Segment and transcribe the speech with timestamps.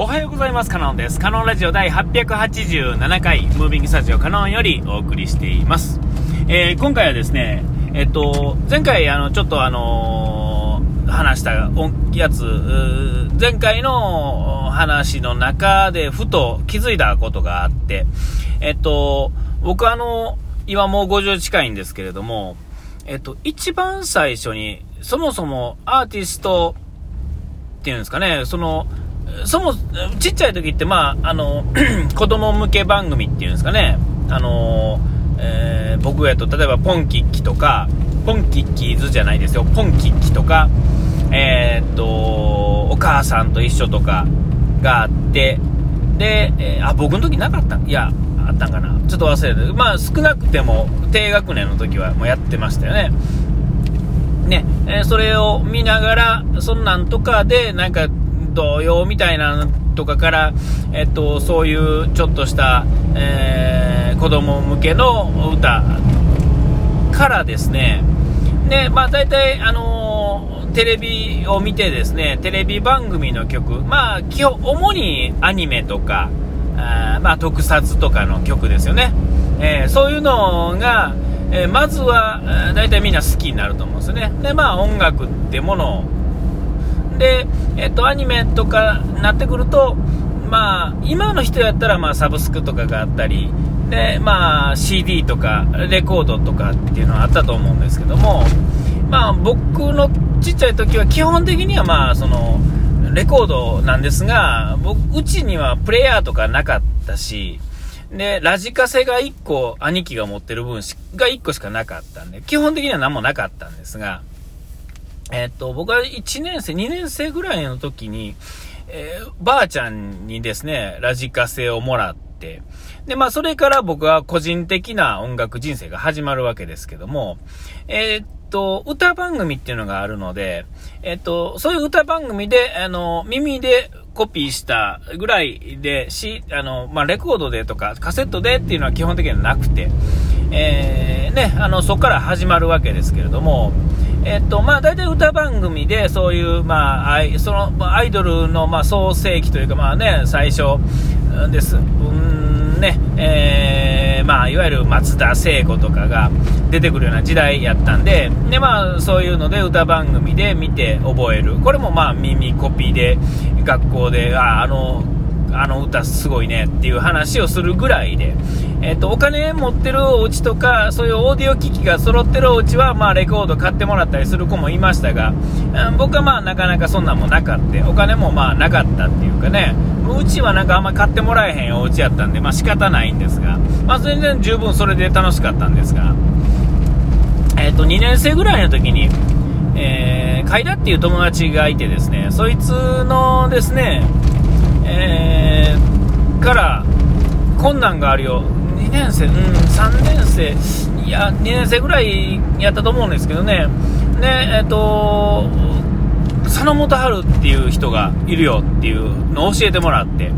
[0.00, 0.70] おはようございます。
[0.70, 1.18] カノンです。
[1.18, 5.98] カノンラジオ第887回ムービングスタジオカノンよりお送りしています、
[6.46, 7.64] えー、今回はですね
[7.94, 11.50] えっと前回あのちょっとあのー、話した
[12.12, 12.44] やつ
[13.40, 18.06] 前回の話の中でふと気づいたことがあって
[18.60, 20.38] えっと僕あの
[20.68, 22.56] 今もう50近いんですけれども
[23.04, 26.76] えっと一番最初にそもそもアーティスト
[27.78, 28.86] っていうんですかね、その、
[29.44, 29.74] そも、
[30.18, 31.64] ちっちゃい時って、まあ、あの、
[32.14, 35.00] 子供向け番組っていうんですかね、あの、
[35.38, 37.88] えー、僕やと、例えば、ポンキッキとか、
[38.26, 40.68] ポンキッキーズじゃないですよ、ポンキッキとか、
[41.30, 44.26] えー、っと、お母さんと一緒とか
[44.82, 45.58] があって、
[46.18, 48.10] で、えー、あ、僕の時なかったいや、
[48.46, 48.98] あったんかな。
[49.08, 53.12] ちょっと忘れて、まあ、少なくても、低学年の時はもうやってましたよね。
[54.46, 58.08] ね、えそれを見ながら、そんなんとかで、なんか、
[58.54, 60.52] 童謡みたいなのとかから、
[60.92, 65.82] えっと、そういうちょっとした、えー、子供向けの歌
[67.12, 68.02] からですね、
[68.68, 76.30] で、まあ大体、あのー、テレビを見てですね、テレビ番組の曲、まあ基本、主にアニメとか、
[76.76, 79.12] あまあ特撮とかの曲ですよね。
[79.60, 81.14] えー、そういうのが、
[81.50, 82.40] えー、まずは、
[82.74, 84.30] 大体みんな好きになると思うんですよね。
[84.42, 86.04] で、まあ音楽ってもの
[87.18, 89.96] で、えっ、と、アニメとかなってくると、
[90.48, 93.52] まあ、今の人やったら、まあ、サブスクとかがあったり、
[93.90, 98.44] で、まあ、CD とか、レコードとかっていうのはあったと思うんですけども、
[99.10, 100.10] まあ、僕の
[100.40, 102.60] ちっちゃい時は基本的には、まあ、その、
[103.12, 107.60] レコードなんですが、僕、うちにはプレイヤーとかなかったし、
[108.12, 110.80] で、ラジカセが1個、兄貴が持ってる分
[111.16, 114.22] が1個しかなかったんで、基本的には何もなかったんですが、
[115.30, 118.34] えっと、僕は1年生、2年生ぐらいの時に、
[118.88, 122.62] えー、ばあちゃんにですね、ラジカセをもらって、
[123.06, 127.38] で、まあ、それから僕は個人的な音楽人生が始まるわけですけども、
[127.88, 130.64] えー、っと、歌番組っていうのがあるので、
[131.02, 139.90] えー、っと、そういう歌番組で、あの、耳でコピーしたぐらいで、し、あの、まあ、レコードでとかカセットでっていうのは基本的にはなくて、
[140.50, 143.72] えー、ね、あの、そこから始まるわけですけれども、
[144.24, 150.78] えっと、まあ、大体歌番組で、そういう、まあ、アイその、アイドルの、まあ、創世期というか、まあね、最初
[151.50, 151.76] です。
[151.76, 156.30] うんね、えー、まあ、いわゆる松田聖子とかが
[156.70, 161.56] 出てくるような時代やったんで、で、まあ、そういうので歌番組で見て覚える。
[161.56, 163.18] これもまあ、耳コピーで、
[163.64, 165.04] 学校で、あ、あの、
[165.52, 168.34] あの歌すごいねっていう話をするぐらいで、
[168.80, 177.90] えっ、と、お金持ってるお家とか、そういうオーディオ機器が揃ってるお家は、まあ、レコード買ってもらったりする子もいましたが、うん、僕はまあ、なかなかそんなんもなかった。
[177.90, 179.74] お金もまあ、なかったっていうかね、
[180.08, 186.14] うちはなんかあんま買ってもらえへんお家やったんで、まあ、仕方ないんですが、まあ、全然十分それで楽しかったんですが、
[187.58, 189.08] えっ、と、2年生ぐらいの時に、
[189.74, 194.02] えー、海田っていう友達がいてですね、そいつのですね、
[194.84, 195.17] え、
[196.40, 196.84] から
[197.58, 198.42] 困難があるよ、
[198.76, 203.66] 2年生、うん、3年生、いや、2年生ぐらいやったと思うんですけどね、
[204.20, 205.48] ねえっ、ー、と、
[206.44, 210.32] 佐野元春っていう人がいるよっていうのを教えてもらって、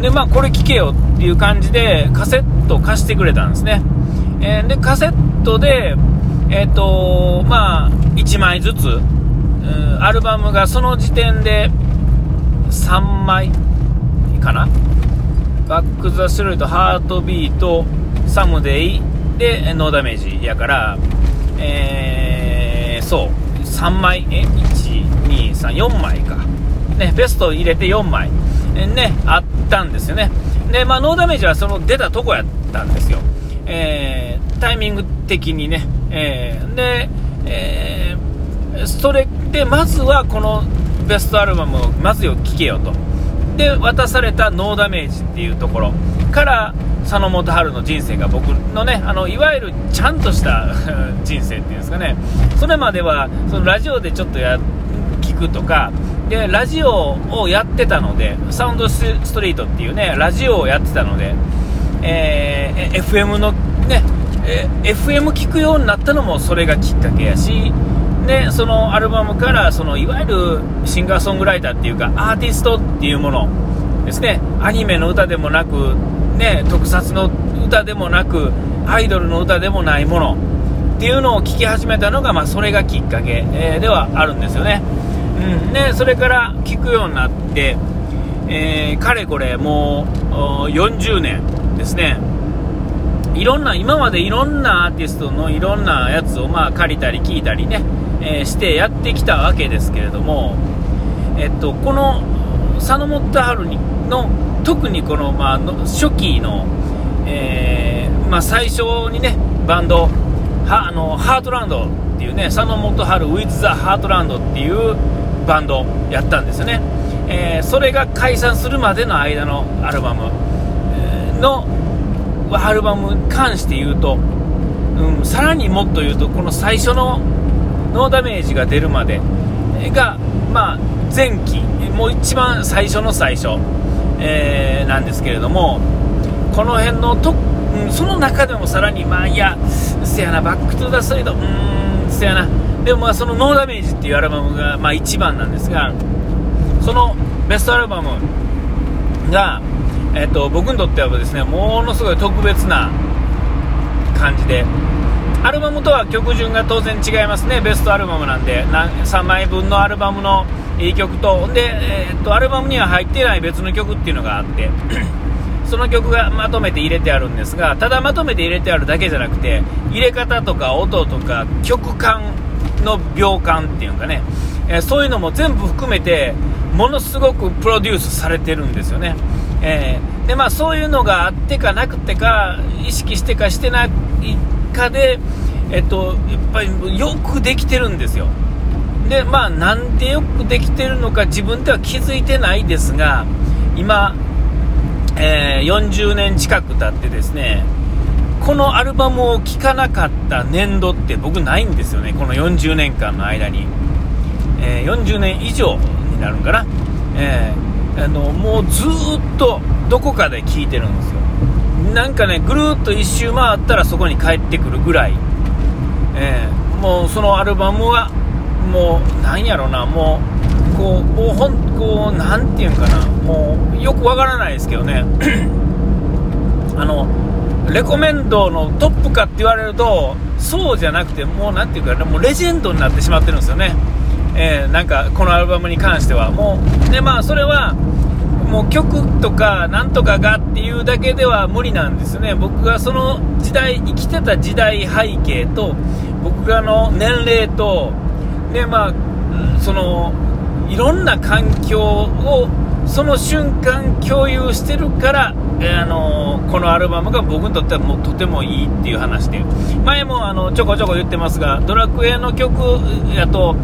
[0.00, 3.82] で、まあ、これ聞けよっていう感じで、カセット貸してくれたんですね。
[4.40, 5.94] えー、で、カセットで、
[6.48, 9.00] えっ、ー、と、まあ、1枚ずつ、
[10.00, 11.70] アルバムがその時点で
[12.70, 13.50] 3枚、
[14.40, 14.66] かな。
[15.70, 17.84] バック・ザ・スルート、ハートビート、
[18.26, 19.00] サムデイ
[19.38, 20.98] でノーダメージやから、
[21.60, 23.28] えー、そう、
[23.64, 26.38] 3枚、え、1、2、3、4枚か。
[26.98, 28.32] ね、ベスト入れて4枚、
[28.74, 30.32] ね、あったんですよね。
[30.72, 33.18] で、まあ、ノーダメージはその出たとこやったんですよ。
[33.66, 35.86] えー、タイミング的にね。
[36.10, 37.08] えー、で、
[37.46, 40.64] えー、それで、まずはこの
[41.06, 42.92] ベストアルバムをまずよ聴けよと。
[43.60, 45.92] で渡されたノーダメージっていうところ。
[46.32, 50.68] から佐野元春の人生が僕のねあのいわゆるちゃんとした
[51.24, 52.16] 人生っていうんですかね。
[52.56, 54.58] それまではそのラジオでちょっとや
[55.20, 55.90] 聞くとか
[56.30, 61.34] でラジオをやってたのでサウンドストリートっていうねラジオをやってたので、
[62.02, 63.52] えー、FM の
[63.88, 64.02] ね、
[64.46, 67.72] え FM 聞くようになったのもそれがきっかけやし
[68.30, 74.40] でそのアルバムからそのいわゆるシンガーソングライターっていうかアーティストっていうものですね。
[74.60, 75.96] アニメの歌でもなく、
[76.38, 77.28] ね、特撮の
[77.66, 78.52] 歌でもなく
[78.86, 80.36] アイドルの歌でもないもの
[80.96, 84.82] っていうのを聴き始めたのが、まあ、それがきっかけ、えー、ではあるんですよね、
[85.64, 87.76] うん、でそれから聴くようになって、
[88.48, 90.34] えー、かれこれもう
[90.70, 92.18] 40年ですね。
[93.34, 97.82] いろんな今までいろんなアーティストのいろんなやつをまあ借りたり聞いたりね、
[98.20, 100.56] えー、してやってきたわけですけれども、
[101.38, 102.22] えっと、この
[102.78, 103.66] 佐野元春
[104.08, 104.28] の
[104.64, 106.66] 特にこの、まあ、初期の、
[107.26, 109.36] えー、まあ、最初にね
[109.66, 110.08] バンド
[110.66, 114.96] はあのハートランドっていうね佐野元春 With the Heartland っていう
[115.46, 116.80] バンドやったんですよね、
[117.28, 120.50] えー、それが解散するまでの間のアルバム
[121.40, 121.66] の
[122.52, 127.20] アルバムに関して言うと、うん、さらにもっと言うとこの最初の
[127.92, 129.20] ノーダメージが出るまで
[129.92, 130.16] が、
[130.52, 130.78] まあ、
[131.14, 131.60] 前期
[131.96, 133.48] もう一番最初の最初、
[134.18, 135.80] えー、なんですけれども
[136.54, 139.56] この辺のと、うん、その中でもさらにまあいや
[140.04, 142.48] せやなバックトゥザストリートうーんせやな。
[142.84, 145.92] でもまあそのノーダメージっていうアルバムがまあ一番なんですが
[146.80, 147.14] その
[147.48, 148.10] ベストアルバム
[149.30, 149.60] が、
[150.14, 152.90] えーと、僕にとってはですねものすごい特別な
[154.18, 154.64] 感じで
[155.42, 157.60] アルバムとは曲順が当然違いますね。
[157.60, 158.64] ベストアルバムなんで。
[158.64, 160.44] 3枚分のアルバムの
[160.78, 161.48] いい曲と。
[161.52, 164.68] で、えーと、アルバムには入ってない別の曲っていうのがあって。
[165.64, 172.34] その曲がまとめて入れてあるんですがただまとめて入れてあるだけじゃなくて入れ方とか音とか曲感
[172.82, 174.20] の秒感っていうかね、
[174.68, 176.34] えー、そういうのも全部含めて
[176.74, 179.14] ものすごくプロデュースされてるんですよね、
[179.62, 183.90] えー、でまあ、そういうのがあってかなくてか意識してかしてない
[184.70, 185.18] かで、
[185.70, 188.26] えっと、やっぱりよくできてるんですよ。
[189.10, 193.26] でまあなんでよくできてるのか自分では気づいてないですが
[193.76, 194.14] 今、
[195.16, 197.64] えー、40年近く経ってですね
[198.40, 203.66] このアルバムを聴かなかった年度って僕ないんですよねこの40年間の間に、
[204.60, 206.64] えー、40年以上になるんかな、
[207.16, 211.29] えー、あのもうずっとどこかで聴いてるんですよ。
[211.94, 215.14] なんかねぐるっと1周回ったらそこに帰ってくるぐらい、
[216.16, 218.10] えー、もうそのアルバムは
[218.72, 220.20] もうなんやろなも
[220.74, 225.04] うこうもうほんこうなんていうんかなもうよくわからないですけどね。
[226.76, 227.06] あの
[227.70, 233.74] レコメンドのトップかって言われるとそうじゃなくてもうなんていうかもうレジェンドになってしまってるんですよね、
[234.34, 236.30] えー、なんかこのアルバムに関しては。
[236.30, 237.74] もうでまあそれは
[238.64, 242.34] 曲とかなんとかがっていうだけでは無理なんですね。
[242.34, 245.74] 僕がその時代生きてた時代背景と
[246.22, 247.92] 僕がの年齢と
[248.52, 248.94] でまあ
[249.60, 250.12] その
[250.68, 252.48] いろんな環境を
[252.86, 259.44] その瞬間共有してるから、え、あのこのアルバムが僕にとってはもうとてもいいっていう話で。
[259.84, 262.80] 前もあのちょこちょこ言ってますがドラクエの曲
[263.14, 263.56] やと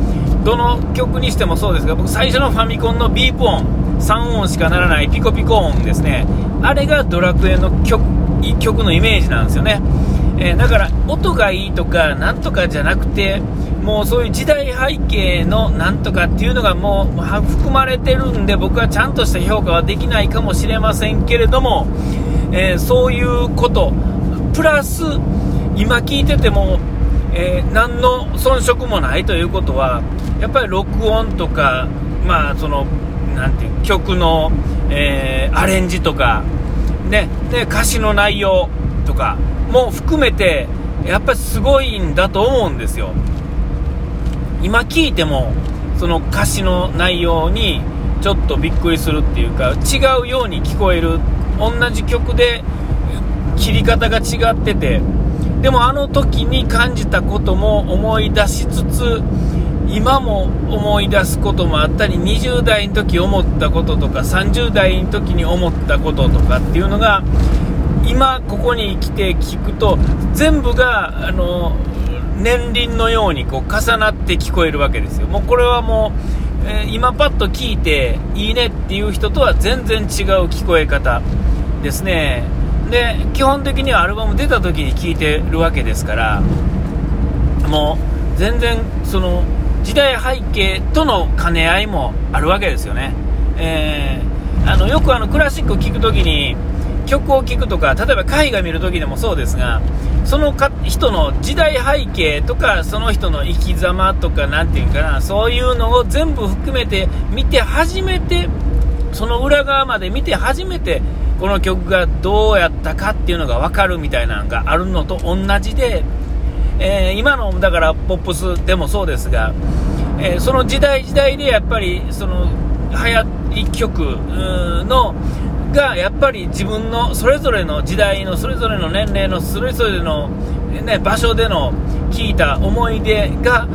[0.45, 6.27] どの曲にしてもそうですが僕最初のファミコンのビープ音3音しかならないピコピコ音ですね。
[6.63, 8.03] あれがドラクエの曲
[8.61, 9.81] 曲のイメージなんですよね、
[10.39, 13.41] えー、だから音がいいとかなんとかじゃなくて
[13.83, 21.87] もうそういう時代背景のなんとかっていうのがもう含まれてるんで僕はちゃんとした評価はできないかもしれませんけれども、
[22.53, 23.93] えー、そういうこと。
[24.55, 25.03] プラス
[25.77, 26.81] 今聞いてても、
[27.35, 30.03] えー、何の遜色もないということは
[30.41, 31.87] やっぱり録音とか、
[32.27, 32.87] まあ、その
[33.35, 34.51] なんていう曲の、
[34.91, 36.43] えー、アレンジとか、
[37.11, 38.69] ね、で歌詞の内容
[39.07, 39.37] とか
[39.71, 40.69] も含めて
[41.05, 43.13] やっぱりすごいんだと思うんですよ。
[44.63, 45.53] 今聞いても
[45.99, 47.83] その歌詞の内容に
[48.21, 51.21] ちょっとびっくりするっていうか違うように聞こえる
[51.59, 52.65] 同じ曲で
[53.57, 55.01] 切り方が違ってて
[55.63, 59.23] でもあの時に感じたことも思い出しつつ
[59.97, 67.25] 今も思い出すこともあったり20代の時思ったこととか30代の時に思ったこととかっていうのが
[68.07, 69.99] 今ここに来て聞くと
[70.35, 71.75] 全部があの
[72.37, 75.29] 年輪のようにこう重なって聞こえるわけですよ。
[75.29, 76.13] もうこれはも
[76.65, 80.07] う、えー、今パッと聞いていいねっていう人とは全然違う
[80.49, 81.23] 聞こえ方
[81.83, 82.45] ですね。
[82.91, 86.43] で、基本的にはアルバム出た時に聞いてるわけですから、
[87.67, 87.97] も
[88.37, 89.43] う全然その
[89.87, 93.15] 時代背景との兼ね合いもあるわけですよね。
[93.57, 96.57] えー、あのよくあのクラシックを聴くときに
[97.07, 99.81] 曲を聴くとか例えば絵画見るときでもそうですが
[100.25, 108.49] そのか人の時代背景とかその人の生き様とか何て言うかなそういうのを全部含めて見て初めて
[109.13, 111.01] その裏側まで見て初めて
[111.39, 116.03] この曲がどうやったかっていうのが分かるみたいなのがあるのと同じで、
[116.79, 119.55] えー、今のだからポップスでもそうですが、
[120.19, 122.47] えー、その時代時代でやっぱりその
[122.93, 124.01] はや1曲
[124.85, 125.15] の
[125.73, 131.73] がやっぱり自分のそれぞれの時代のそれぞれの年齢のそれぞれの、ね、場所での
[132.11, 133.69] 聞いた思い出が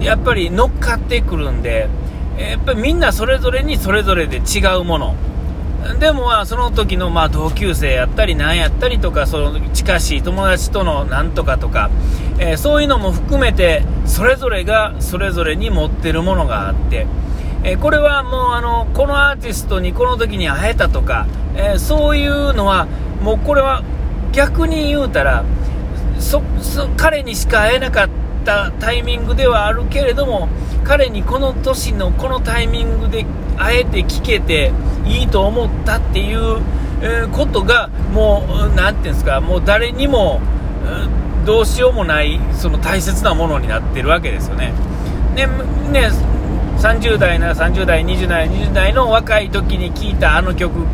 [0.00, 1.88] やっぱり乗っかってくるんで
[2.38, 5.14] やっぱりみんなそれぞれにそれぞれで違うもの。
[5.98, 11.90] でもまあその時のまあ同級生やったりなんやったりとかその近しい友達とのなんとかとか、
[12.38, 17.06] えー、そういうのも含めてそれぞれがそれぞれに持ってるものがあって、
[17.62, 22.86] えー、これはもうあのこのアーティストにこの時に会えたとか、えー、そういうのは
[23.20, 23.82] もうこれは
[24.32, 25.44] 逆に言うたら
[26.18, 26.42] そ
[26.96, 28.08] 彼にしか会えなかっ
[28.44, 30.48] たタイミングではあるけれども
[30.84, 33.26] 彼にこの年のこのタイミングで
[33.56, 34.72] 会えて聞けて
[35.06, 36.62] いいと思ったっていう、
[37.32, 40.40] ことがもう何て言うんですかもう誰にも、
[41.44, 44.72] どうしようもないその大切なものになってるわけですよね。
[45.34, 45.46] ね
[45.92, 46.10] ね
[46.78, 50.86] 30代なら30代、20代、20代の若い時に聴いたあの曲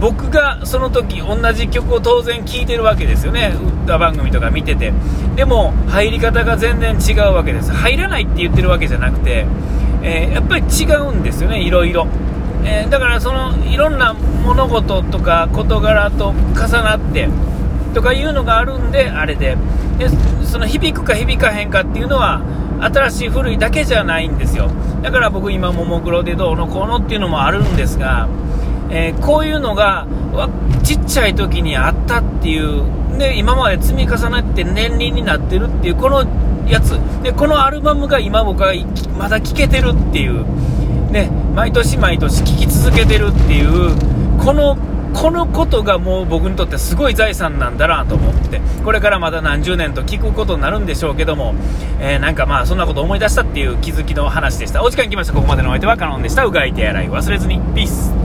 [0.00, 4.92] 僕がその時同じ曲を当然聴いてるわけですよね、歌番組とか見てて、
[5.36, 9.46] でも入り方が全然違うわけです、入らないって言ってるわけじゃなくて、
[10.02, 12.06] えー、やっぱり違うんですよね、いろいろ。
[12.64, 17.28] えー、だからそのいろんな物事とか事柄と重なって
[17.92, 19.56] とかいうのがあるんで、あれで。
[19.98, 20.08] で
[20.44, 22.42] その響くか響かへんかっていうのは
[22.80, 24.68] 新しい古いだけじゃないんですよ。
[25.02, 28.28] だから僕今ももクロでどうのこうのっていうのもあるんですが
[28.90, 30.06] えー、こういうのが
[30.82, 32.82] ちっちゃい時にあったっていう
[33.18, 36.24] で今まで積み重なって年輪になってるっていうこの
[36.66, 36.98] やつ。
[37.22, 38.72] でこのアルバムが今僕は
[39.18, 40.44] まだ聴けてるっていう、
[41.10, 43.96] ね、毎年毎年聴き続けてるっていう
[44.42, 44.76] この
[45.14, 51.54] このことがもう僕にとってすごい財産なんだなと思ってこれからまだ何十年と聞くことになるんでしょうけども、
[52.00, 54.82] えー、なんかまあそんなこと思い出したっていう気づきの話でした。
[54.82, 55.32] お時間来ました。
[55.32, 56.44] ここまでのお相手はカノンでした。
[56.44, 57.60] うがい手洗い忘れずに。
[57.74, 58.23] ピース。